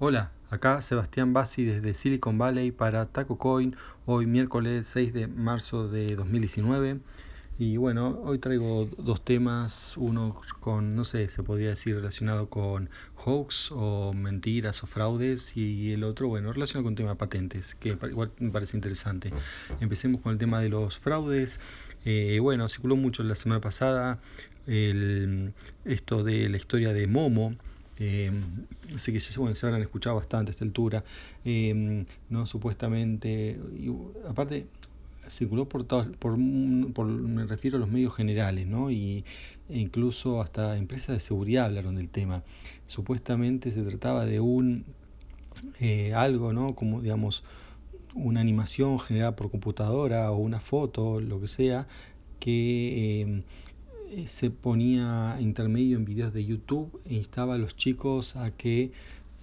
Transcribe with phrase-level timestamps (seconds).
[0.00, 3.74] Hola, acá Sebastián Bassi desde Silicon Valley para Taco Coin,
[4.06, 7.00] hoy miércoles 6 de marzo de 2019.
[7.58, 12.90] Y bueno, hoy traigo dos temas, uno con, no sé, se podría decir relacionado con
[13.16, 17.98] hoax o mentiras o fraudes y el otro, bueno, relacionado con tema de patentes, que
[18.08, 19.32] igual me parece interesante.
[19.80, 21.58] Empecemos con el tema de los fraudes.
[22.04, 24.20] Eh, bueno, circuló mucho la semana pasada
[24.68, 25.54] el,
[25.84, 27.56] esto de la historia de Momo
[27.98, 28.30] eh,
[28.94, 31.04] así que bueno, se habrán escuchado bastante a esta altura.
[31.44, 33.58] Eh, no supuestamente,
[34.28, 34.66] aparte
[35.28, 38.90] circuló por, todos, por, me refiero a los medios generales, ¿no?
[38.90, 39.24] Y,
[39.68, 42.42] e incluso hasta empresas de seguridad hablaron del tema.
[42.86, 44.84] Supuestamente se trataba de un
[45.80, 46.74] eh, algo, ¿no?
[46.74, 47.44] Como digamos
[48.14, 51.86] una animación generada por computadora o una foto, lo que sea,
[52.40, 53.42] que eh,
[54.26, 58.92] se ponía intermedio en videos de YouTube e instaba a los chicos a que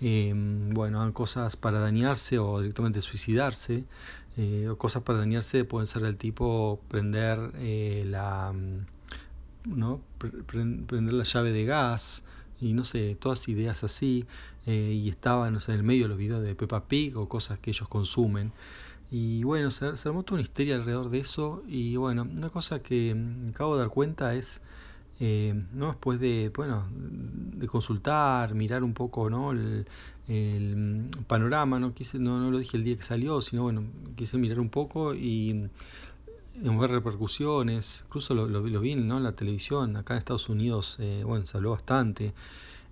[0.02, 3.86] eh, bueno, hagan cosas para dañarse o directamente suicidarse.
[4.38, 8.54] Eh, o cosas para dañarse pueden ser del tipo prender eh, la
[9.64, 10.02] ¿no?
[10.18, 12.24] prender la llave de gas
[12.60, 14.26] y no sé, todas ideas así.
[14.66, 17.72] Eh, y estaban en el medio de los videos de Peppa Pig o cosas que
[17.72, 18.52] ellos consumen.
[19.12, 21.64] Y bueno, se, se, armó toda una histeria alrededor de eso.
[21.68, 24.62] Y bueno, una cosa que me acabo de dar cuenta es,
[25.20, 25.88] eh, ¿no?
[25.88, 29.52] después de, bueno, de consultar, mirar un poco ¿no?
[29.52, 29.86] el,
[30.28, 31.94] el panorama, ¿no?
[31.94, 33.84] Quise, no, no lo dije el día que salió, sino bueno,
[34.16, 35.70] quise mirar un poco y
[36.56, 39.18] ver repercusiones, incluso lo, lo, lo vi ¿no?
[39.18, 42.34] en la televisión, acá en Estados Unidos, eh, bueno, se habló bastante.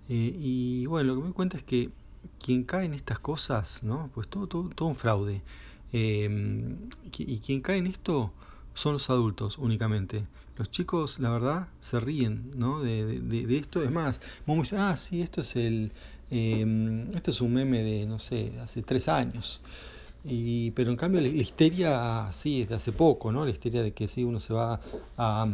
[0.08, 1.90] Eh, y bueno, lo que me doy cuenta es que
[2.42, 4.10] quien cae en estas cosas, ¿no?
[4.14, 5.42] Pues todo, todo, todo un fraude.
[5.96, 6.28] Eh,
[7.18, 8.32] y quien cae en esto
[8.74, 10.26] son los adultos únicamente.
[10.56, 12.82] Los chicos, la verdad, se ríen ¿no?
[12.82, 13.80] de, de, de esto.
[13.80, 15.92] Es más, Momo dice, ah, sí, esto es el,
[16.32, 19.62] eh, esto es un meme de, no sé, hace tres años.
[20.24, 23.44] Y, pero en cambio la, la, histeria sí es de hace poco, ¿no?
[23.44, 24.80] La histeria de que sí uno se va
[25.16, 25.46] a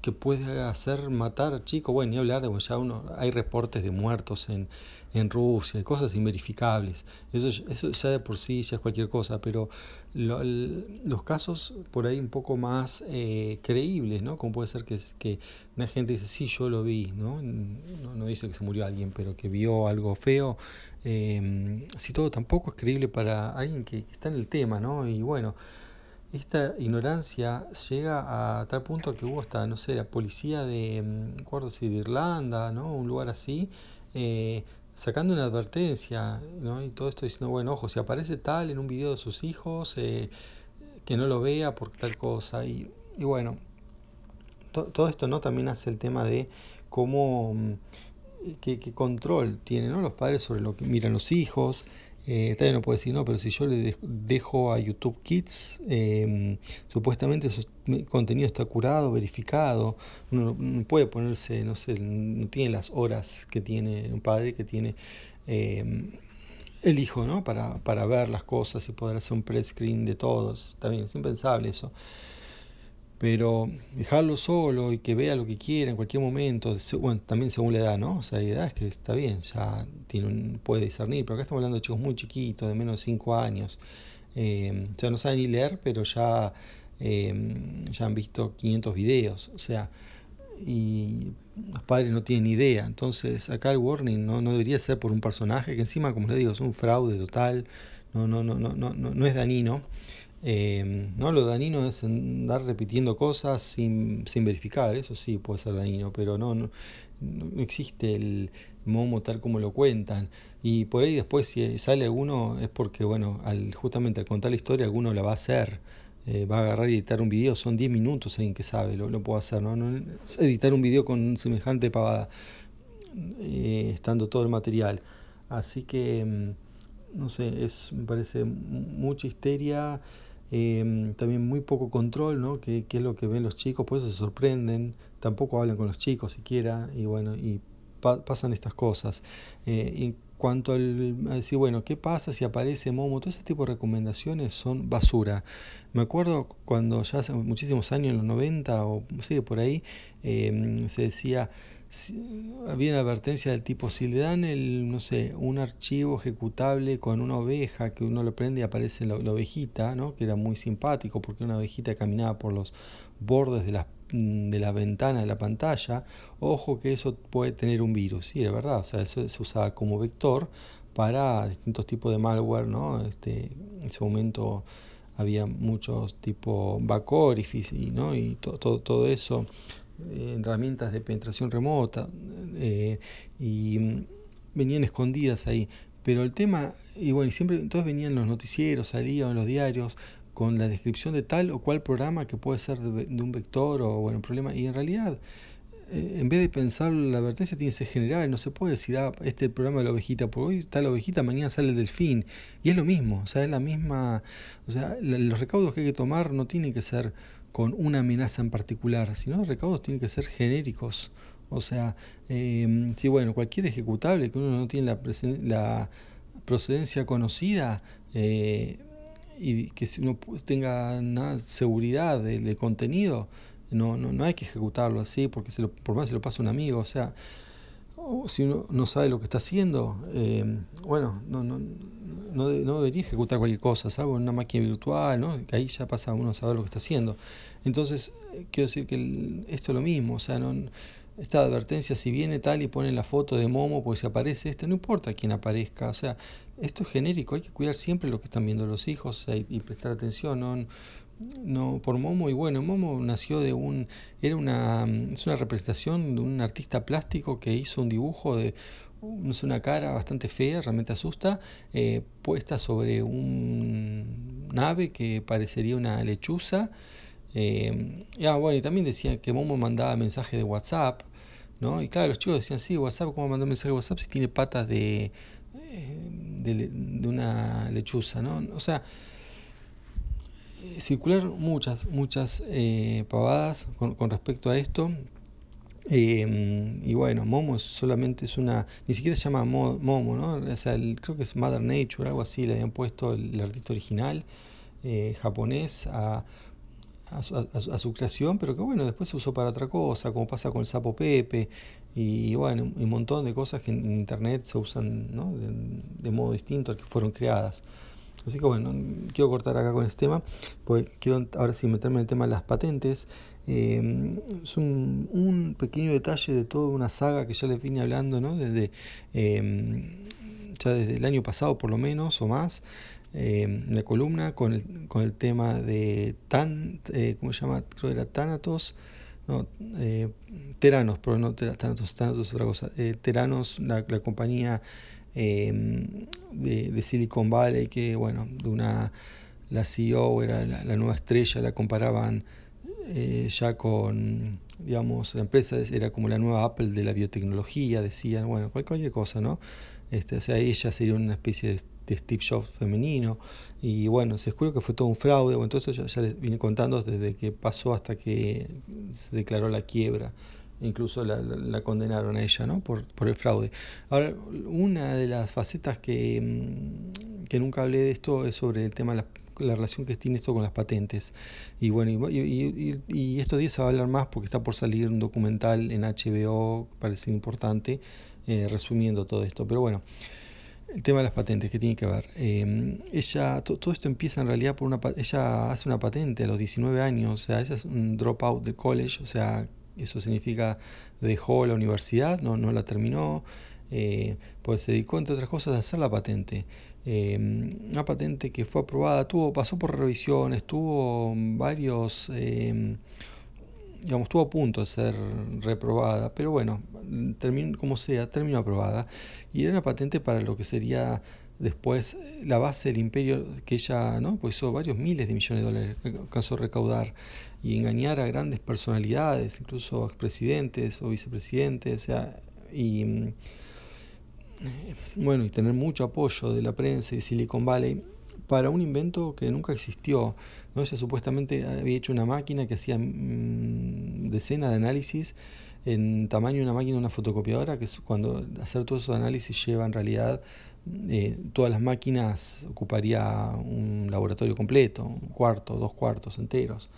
[0.00, 3.82] que puede hacer matar a chicos, bueno, ni hablar de, bueno, ya uno, hay reportes
[3.82, 4.68] de muertos en,
[5.14, 9.70] en Rusia, cosas inverificables, eso, eso ya de por sí ya es cualquier cosa, pero
[10.12, 14.36] lo, los casos por ahí un poco más eh, creíbles, ¿no?
[14.38, 15.38] Como puede ser que, que
[15.76, 17.40] una gente dice, sí, yo lo vi, ¿no?
[17.42, 20.58] No, no dice que se murió alguien, pero que vio algo feo,
[21.04, 25.06] eh, si todo tampoco es creíble para alguien que, está en el tema, ¿no?
[25.06, 25.54] Y bueno,
[26.32, 31.36] esta ignorancia llega a tal punto que hubo hasta, no sé, la policía de, no
[31.36, 32.94] recuerdo si de Irlanda, ¿no?
[32.94, 33.68] Un lugar así,
[34.14, 36.82] eh, sacando una advertencia, ¿no?
[36.82, 39.94] Y todo esto diciendo, bueno, ojo, si aparece tal en un video de sus hijos,
[39.96, 40.30] eh,
[41.04, 42.64] que no lo vea por tal cosa.
[42.64, 43.56] Y, y bueno,
[44.72, 45.40] to, todo esto, ¿no?
[45.40, 46.48] También hace el tema de
[46.90, 47.54] cómo,
[48.60, 50.00] qué, qué control tienen, ¿no?
[50.00, 51.84] Los padres sobre lo que miran los hijos.
[52.26, 56.58] Eh, también no puede decir, no, pero si yo le dejo a YouTube Kids, eh,
[56.88, 57.62] supuestamente su
[58.08, 59.96] contenido está curado, verificado,
[60.30, 64.64] uno no puede ponerse, no sé, no tiene las horas que tiene un padre que
[64.64, 64.94] tiene
[65.46, 65.84] eh,
[66.82, 67.44] el hijo, ¿no?
[67.44, 70.76] Para, para ver las cosas y poder hacer un pre-screen de todos.
[70.80, 71.92] También es impensable eso
[73.18, 77.72] pero dejarlo solo y que vea lo que quiera en cualquier momento, bueno, también según
[77.72, 78.18] la edad, ¿no?
[78.18, 81.60] O sea, hay edades que está bien, ya tiene un, puede discernir, pero acá estamos
[81.60, 83.78] hablando de chicos muy chiquitos, de menos de 5 años,
[84.34, 86.52] eh, ya no saben ni leer, pero ya,
[87.00, 87.32] eh,
[87.90, 89.90] ya han visto 500 videos, o sea,
[90.66, 91.32] y
[91.72, 95.20] los padres no tienen idea, entonces acá el warning no, no debería ser por un
[95.20, 97.64] personaje que encima, como les digo, es un fraude total,
[98.12, 99.82] no, no, no, no, no, no es dañino.
[100.46, 105.74] Eh, no, lo dañino es andar repitiendo cosas sin, sin, verificar, eso sí puede ser
[105.74, 106.70] dañino, pero no, no,
[107.20, 108.50] no, existe el
[108.84, 110.28] momo tal como lo cuentan.
[110.62, 114.56] Y por ahí después si sale alguno es porque, bueno, al, justamente al contar la
[114.56, 115.80] historia alguno la va a hacer.
[116.26, 119.22] Eh, va a agarrar y editar un video, son 10 minutos alguien que sabe, lo,
[119.22, 119.76] puedo hacer, ¿no?
[119.76, 120.02] no
[120.38, 122.30] editar un video con semejante pavada,
[123.40, 125.00] eh, estando todo el material.
[125.48, 130.00] Así que, mm, no sé, es, me parece mucha histeria.
[130.50, 132.60] Eh, también muy poco control, ¿no?
[132.60, 133.86] ¿Qué, ¿Qué, es lo que ven los chicos?
[133.86, 137.60] Por eso se sorprenden, tampoco hablan con los chicos siquiera, y bueno, y
[138.00, 139.22] pa pasan estas cosas.
[139.66, 140.14] Eh,
[140.44, 143.18] cuanto al, a decir, bueno, ¿qué pasa si aparece Momo?
[143.18, 145.42] Todo ese tipo de recomendaciones son basura.
[145.94, 149.82] Me acuerdo cuando ya hace muchísimos años, en los 90 o sí, por ahí,
[150.22, 151.48] eh, se decía
[152.68, 157.22] había una advertencia del tipo, si le dan el, no sé, un archivo ejecutable con
[157.22, 160.14] una oveja que uno lo prende y aparece la, la ovejita, ¿no?
[160.14, 162.74] que era muy simpático porque una ovejita caminaba por los
[163.18, 166.04] bordes de las, de la ventana de la pantalla,
[166.40, 168.28] ojo que eso puede tener un virus.
[168.28, 170.48] Sí, es verdad, o sea, eso se usaba como vector
[170.94, 173.04] para distintos tipos de malware, ¿no?
[173.04, 173.50] Este,
[173.80, 174.64] en ese momento
[175.16, 178.14] había muchos tipos back orifice y, ¿no?
[178.14, 179.46] y todo, todo eso,
[180.10, 182.08] eh, herramientas de penetración remota
[182.56, 182.98] eh,
[183.38, 184.06] y mm,
[184.54, 185.68] venían escondidas ahí.
[186.04, 189.96] Pero el tema, y bueno, siempre entonces venían los noticieros, salían los diarios
[190.34, 194.00] con la descripción de tal o cual programa que puede ser de, un vector o
[194.00, 194.54] bueno, problema.
[194.54, 195.18] Y en realidad
[195.90, 198.96] eh, en vez de pensar la advertencia tiene que ser general, no se puede decir,
[198.96, 202.24] ah, este programa de la ovejita, porque hoy está la ovejita, mañana sale el delfín,
[202.62, 204.22] y es lo mismo, o sea, es la misma,
[204.66, 207.12] o sea, los recaudos que hay que tomar no tienen que ser
[207.52, 211.12] con una amenaza en particular, sino los recaudos tienen que ser genéricos,
[211.50, 211.96] o sea,
[212.28, 214.98] eh, si bueno, cualquier ejecutable que uno no tiene la,
[215.42, 215.90] la
[216.44, 217.82] procedencia conocida,
[218.14, 218.78] eh,
[219.38, 223.28] y que uno tenga una seguridad del contenido,
[223.70, 226.42] no, no, no hay que ejecutarlo así porque se lo, por más se lo pasa
[226.42, 227.14] un amigo, o sea,
[228.26, 230.44] si uno no sabe lo que está haciendo, eh,
[230.82, 231.58] bueno, no, no,
[232.32, 235.46] no, debería ejecutar cualquier cosa, salvo en una máquina virtual, ¿no?
[235.46, 237.16] que ahí ya pasa uno a saber lo que está haciendo.
[237.64, 238.12] Entonces,
[238.50, 240.54] quiero decir que esto es lo mismo, o sea, no,
[241.18, 244.66] esta advertencia, si viene tal y pone la foto de Momo, pues si aparece este,
[244.66, 246.16] no importa quién aparezca, o sea,
[246.60, 249.92] esto es genérico, hay que cuidar siempre lo que están viendo los hijos y prestar
[249.92, 250.66] atención, no,
[251.44, 253.86] no por Momo y bueno Momo nació de un
[254.20, 258.54] era una es una representación de un artista plástico que hizo un dibujo de
[259.00, 261.40] no sé, una cara bastante fea, realmente asusta,
[261.72, 266.70] eh, puesta sobre un nave que parecería una lechuza.
[267.34, 271.02] Eh, ah, bueno, y también decían que Momo mandaba mensajes de WhatsApp,
[271.60, 271.82] ¿no?
[271.82, 274.68] Y claro, los chicos decían, sí, WhatsApp, ¿cómo mandar mensaje de WhatsApp si tiene patas
[274.68, 275.10] de,
[275.54, 275.98] eh,
[276.42, 278.42] de, una lechuza, ¿no?
[278.54, 278.84] O sea,
[280.78, 284.92] circular muchas, muchas eh, pavadas con, respecto a esto.
[285.90, 290.36] Eh, y bueno, Momo solamente es una, ni siquiera se llama Momo, ¿no?
[290.36, 294.24] O sea, creo que es Mother Nature, algo así, le habían puesto el, artista original
[294.82, 296.24] eh, japonés a,
[297.14, 300.26] a, su, a, su, creación, pero que bueno, después se usó para otra cosa, como
[300.26, 301.48] pasa con el sapo Pepe,
[301.94, 305.32] y bueno, un montón de cosas que en internet se usan ¿no?
[305.36, 307.62] de, modo distinto al que fueron creadas.
[308.26, 308.74] Así que bueno,
[309.12, 310.22] quiero cortar acá con este tema,
[310.64, 313.06] pues quiero ahora sí meterme en el tema de las patentes.
[313.46, 318.34] Eh, es un, pequeño detalle de toda una saga que ya les vine hablando, ¿no?
[318.34, 318.70] Desde,
[319.12, 319.90] eh,
[320.58, 322.62] ya desde el año pasado por lo menos o más,
[323.14, 326.80] eh, la columna con el, con el tema de Tan,
[327.20, 327.62] ¿cómo se llama?
[327.62, 328.74] Creo que era Thanatos.
[329.26, 329.46] No,
[330.58, 332.70] Teranos, pero no Thanatos es otra cosa.
[333.00, 334.60] Teranos, la, compañía
[335.14, 335.50] eh,
[336.32, 338.92] de, de, Silicon Valley, que bueno, de una
[339.50, 342.24] la CEO era la nueva estrella, la comparaban
[342.86, 348.28] eh, ya con, digamos, la empresa era como la nueva Apple de la biotecnología, decían,
[348.28, 349.38] bueno, cualquier cosa, ¿no?
[349.90, 353.18] Este, o sea, ella sería una especie de, de Steve Jobs femenino,
[353.60, 356.38] y bueno, se descubrió que fue todo un fraude, bueno, entonces ya, ya les vine
[356.38, 358.48] contando desde que pasó hasta que
[358.92, 360.12] se declaró la quiebra
[360.60, 362.60] incluso la, condenaron a ella ¿no?
[362.60, 363.50] por, por el fraude.
[363.90, 364.14] Ahora,
[364.46, 368.92] una de las facetas que, mm, que nunca hablé de esto es sobre el tema
[368.92, 369.06] de la,
[369.38, 371.14] la relación que tiene esto con las patentes.
[371.60, 374.42] Y bueno, y, y, y, y, estos días se va a hablar más porque está
[374.42, 377.80] por salir un documental en HBO, parece importante,
[378.26, 379.46] eh, resumiendo todo esto.
[379.46, 379.82] Pero bueno,
[380.74, 382.06] el tema de las patentes, ¿qué tiene que ver?
[382.16, 386.26] Eh, ella, to, todo esto empieza en realidad por una, ella hace una patente a
[386.26, 390.58] los 19 años, o sea, ella es un dropout de college, o sea, eso significa
[391.00, 393.24] dejó la universidad, no, no la terminó,
[393.70, 396.44] eh, pues se dedicó entre otras cosas a hacer la patente.
[396.86, 402.76] Eh, una patente que fue aprobada, tuvo, pasó por revisiones, tuvo varios, eh,
[403.82, 404.94] digamos, estuvo a punto de ser
[405.40, 406.62] reprobada, pero bueno,
[407.18, 408.86] terminó, como sea, terminó aprobada.
[409.32, 411.02] Y era una patente para lo que sería
[411.38, 414.16] después la base del imperio que ella, ¿no?
[414.16, 416.94] Pues hizo varios miles de millones de dólares, alcanzó a recaudar
[417.42, 422.20] y engañar a grandes personalidades, incluso expresidentes o vicepresidentes, o sea,
[422.52, 422.84] y
[424.96, 427.82] bueno, y tener mucho apoyo de la prensa y Silicon Valley
[428.26, 430.14] para un invento que nunca existió.
[430.54, 430.62] ¿no?
[430.62, 435.14] Ella supuestamente había hecho una máquina que hacía mmm, decenas de análisis
[435.64, 439.72] en tamaño de una máquina, una fotocopiadora, que cuando hacer todos esos análisis lleva en
[439.72, 440.20] realidad
[440.88, 446.70] eh, todas las máquinas ocuparía un laboratorio completo, un cuarto, dos cuartos enteros.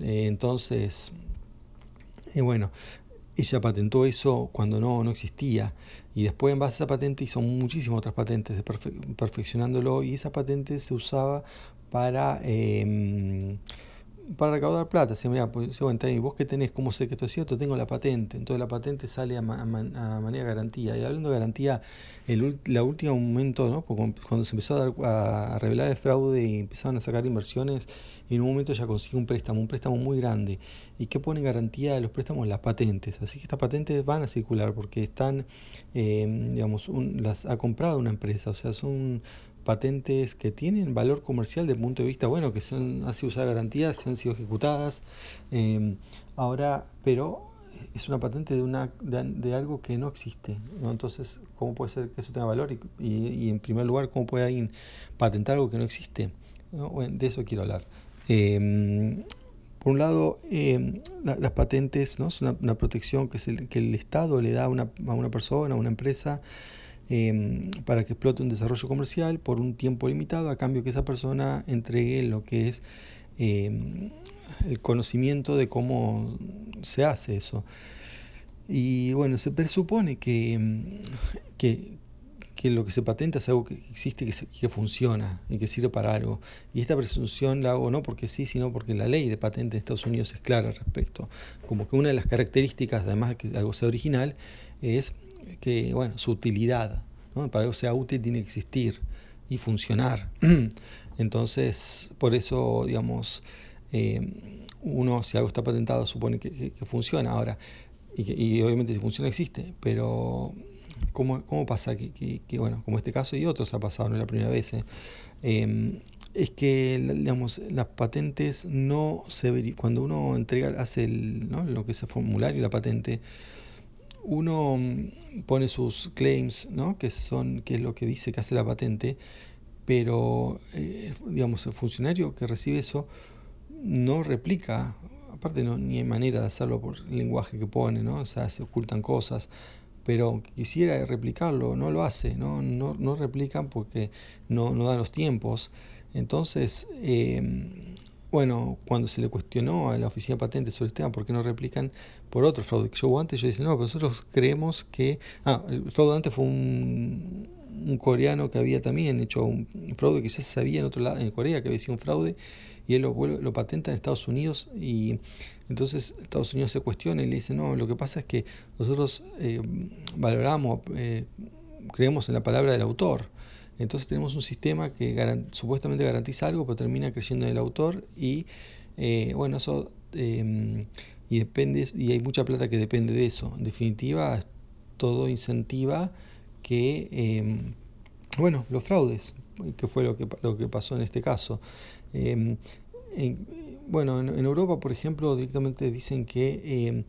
[0.00, 1.12] Eh, entonces,
[2.34, 2.70] eh, bueno,
[3.36, 5.74] ella patentó eso cuando no, no existía
[6.14, 10.32] y después en base a esa patente hizo muchísimas otras patentes perfe perfeccionándolo y esa
[10.32, 11.44] patente se usaba
[11.90, 13.58] para eh,
[14.36, 15.14] para recaudar plata.
[15.14, 17.56] Si, mira, pues, bueno, vos que tenés, ¿cómo sé que esto es cierto?
[17.56, 18.36] Tengo la patente.
[18.36, 20.96] Entonces la patente sale a, manera de garantía.
[20.96, 21.82] Y hablando de garantía,
[22.26, 23.82] el la última momento, ¿no?
[23.82, 27.88] cuando se empezó a, dar, a, revelar el fraude y empezaron a sacar inversiones,
[28.30, 30.58] en un momento ya consiguió un préstamo, un préstamo muy grande.
[30.98, 32.46] ¿Y qué pone garantía de los préstamos?
[32.48, 33.20] Las patentes.
[33.22, 35.46] Así que estas patentes van a circular porque están,
[35.94, 38.50] eh, digamos, las ha comprado una empresa.
[38.50, 39.22] O sea, son
[39.64, 43.28] patentes que tienen valor comercial desde el punto de vista, bueno, que son, han sido
[43.28, 45.02] usadas garantías, se han sido ejecutadas.
[45.50, 45.96] Em,
[46.36, 47.50] ahora, pero
[47.94, 50.58] es una patente de, una, de, algo que no existe.
[50.80, 50.90] ¿no?
[50.90, 52.72] Entonces, ¿cómo puede ser que eso tenga valor?
[52.98, 54.70] Y, y, en primer lugar, ¿cómo puede alguien
[55.18, 56.30] patentar algo que no existe?
[56.72, 57.84] Bueno, de eso quiero hablar.
[58.28, 59.24] Em,
[59.78, 62.30] por un lado, em, las patentes ¿no?
[62.30, 65.74] son una, protección que, el, que el Estado le da a una, a una persona,
[65.74, 66.42] a una empresa,
[67.08, 71.04] Em, para que explote un desarrollo comercial por un tiempo limitado a cambio que esa
[71.04, 72.82] persona entregue lo que es
[73.38, 74.10] el
[74.80, 76.38] conocimiento de cómo
[76.82, 77.64] se hace eso.
[78.68, 81.00] Y bueno, se presupone que, em,
[82.56, 85.68] que, lo que se patenta es algo que existe y que, que, funciona y que
[85.68, 86.40] sirve para algo.
[86.74, 89.78] Y esta presunción la hago no porque sí, sino porque la ley de patente de
[89.78, 91.28] Estados Unidos es clara al respecto.
[91.68, 94.34] Como que una de las características, además de que algo sea original,
[94.82, 95.14] es
[95.60, 97.02] que, bueno, su utilidad,
[97.34, 97.48] ¿no?
[97.50, 99.00] para que sea útil tiene que existir
[99.48, 100.30] y funcionar.
[101.18, 103.42] Entonces, por eso, digamos,
[103.92, 104.20] eh,
[104.82, 107.30] uno, si algo está patentado, supone que, funciona.
[107.30, 107.58] Ahora,
[108.16, 110.54] y, obviamente si funciona existe, pero
[111.12, 111.96] ¿cómo, cómo pasa?
[111.96, 114.72] Que, bueno, como este caso y otros ha pasado, no es la primera vez.
[114.74, 114.84] ¿eh?
[115.42, 116.00] Em,
[116.36, 121.64] es que digamos, las patentes no se cuando uno entrega, hace el, ¿no?
[121.64, 123.20] lo que es el formulario, la patente,
[124.22, 126.98] uno mm, pone sus claims, ¿no?
[126.98, 129.16] que, son, que es lo que dice que hace la patente,
[129.86, 133.08] pero eh, digamos, el funcionario que recibe eso
[133.82, 134.94] no replica,
[135.32, 138.16] aparte no, ni hay manera de hacerlo por el lenguaje que pone, ¿no?
[138.16, 139.48] o sea, se ocultan cosas,
[140.06, 144.10] pero quisiera replicarlo, no lo hace, no, no, no replican porque
[144.48, 145.72] no, no dan los tiempos.
[146.14, 147.42] Entonces, eh,
[148.30, 151.32] bueno, cuando se le cuestionó a la oficina de patentes sobre el tema por qué
[151.32, 151.90] no replican
[152.30, 155.18] por otro fraude yo antes, yo dije, no, pero nosotros creemos que...
[155.44, 157.48] Ah, el fraude antes fue un,
[157.86, 161.18] un coreano que había también hecho un fraude que ya se sabía en otro lado,
[161.18, 162.36] en Corea, que había sido un fraude,
[162.88, 165.18] y él lo, patenta en Estados Unidos, y
[165.68, 168.44] entonces Estados Unidos se cuestiona y le dice, no, lo que pasa es que
[168.78, 169.60] nosotros eh,
[170.16, 171.24] valoramos, eh,
[171.92, 173.26] creemos en la palabra del autor.
[173.78, 178.46] Entonces tenemos un sistema que supuestamente garantiza algo, pero termina creyendo en el autor y
[178.96, 180.86] eh, bueno, eso em,
[181.28, 183.52] y depende y hay mucha plata que depende de eso.
[183.58, 184.40] En definitiva,
[184.96, 186.10] todo incentiva
[186.62, 187.74] que em,
[188.38, 189.34] bueno, los fraudes,
[189.76, 191.60] que fue lo que, lo que pasó en este caso.
[192.12, 192.56] Em,
[193.88, 197.04] bueno, en, Europa, por ejemplo, directamente dicen que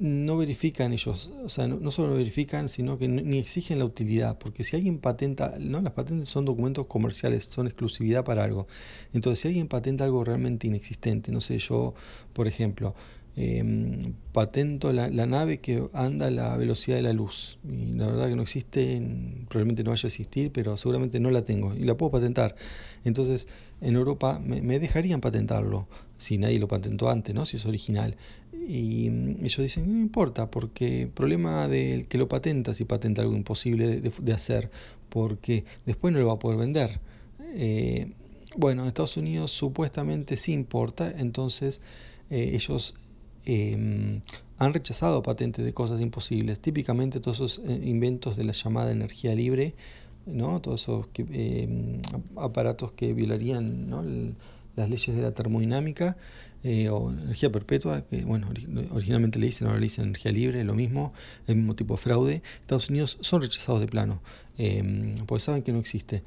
[0.00, 4.38] no verifican ellos, o sea, no, solo no verifican, sino que ni exigen la utilidad,
[4.38, 8.66] porque si alguien patenta, no, las patentes son documentos comerciales, son exclusividad para algo.
[9.12, 11.94] Entonces, si alguien patenta algo realmente inexistente, no sé, yo,
[12.32, 12.94] por ejemplo,
[13.36, 17.58] eh, patento la, nave que anda a la velocidad de la luz.
[17.64, 19.02] Y la verdad que no existe,
[19.48, 22.56] probablemente no vaya a existir, pero seguramente no la tengo y la puedo patentar.
[23.04, 23.46] Entonces,
[23.80, 27.46] en Europa me, dejarían patentarlo si nadie lo patentó antes, ¿no?
[27.46, 28.16] si es original.
[28.68, 33.22] Y mm, ellos dicen, no importa, porque el problema del que lo patenta, si patenta
[33.22, 34.70] algo imposible de, hacer,
[35.08, 37.00] porque después no lo va a poder vender.
[37.54, 38.12] Eh,
[38.56, 41.80] bueno, en Estados Unidos supuestamente sí importa, entonces
[42.28, 42.94] eh, ellos
[43.46, 44.20] Em,
[44.58, 46.60] han rechazado patentes de cosas imposibles.
[46.60, 49.74] Típicamente todos esos eh, inventos de la llamada energía libre,
[50.32, 50.60] ¿no?
[50.60, 52.02] todos esos em,
[52.36, 54.36] aparatos que violarían
[54.76, 56.16] las leyes de la termodinámica
[56.62, 58.48] eh, o energía perpetua, que bueno,
[58.90, 61.12] originalmente le dicen, ahora le dicen energía libre, lo mismo,
[61.46, 62.42] el mismo tipo de fraude.
[62.60, 64.20] Estados Unidos son rechazados de plano,
[64.58, 66.22] eh, porque saben que no existe.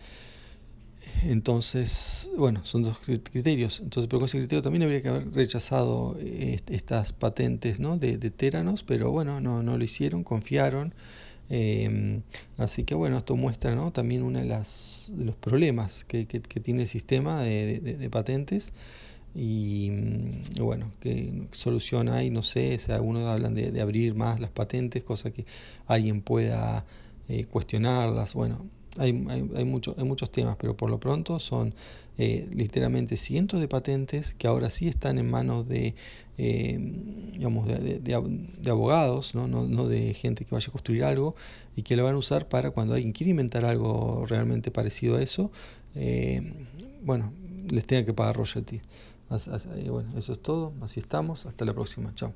[1.24, 3.80] Entonces, bueno, son dos criterios.
[3.80, 8.84] Entonces, pero ese criterio también habría que haber rechazado eh, estas patentes de, de Teranos,
[8.84, 10.94] pero bueno, no, no lo hicieron, confiaron.
[11.50, 12.22] Em,
[12.58, 13.92] así que bueno, esto muestra ¿no?
[13.92, 18.74] también uno de, las, de los problemas que, que, tiene el sistema de, de, patentes.
[19.36, 22.30] Y, mm, bueno, ¿qué solución hay?
[22.30, 25.46] No sé, si algunos hablan de, abrir más las patentes, cosa que
[25.88, 26.86] alguien pueda
[27.30, 28.34] eh, cuestionarlas.
[28.36, 28.66] Bueno,
[28.98, 29.66] hay, hay, hay,
[29.98, 31.74] hay, muchos temas, pero por lo pronto son
[32.18, 35.96] eh, literalmente cientos de patentes que ahora sí están en manos de,
[36.38, 36.78] eh,
[37.34, 39.48] digamos, de, de, abogados, ¿no?
[39.48, 39.66] ¿no?
[39.66, 41.36] No, de gente que vaya a construir algo
[41.76, 45.24] y que lo van a usar para cuando alguien quiere inventar algo realmente parecido a
[45.24, 45.52] eso,
[45.96, 46.54] eh,
[47.04, 47.34] bueno,
[47.70, 48.84] les tenga que pagar royalties.
[49.90, 50.74] bueno, eso es todo.
[50.82, 51.46] Así estamos.
[51.46, 52.14] Hasta la próxima.
[52.16, 52.34] Chao.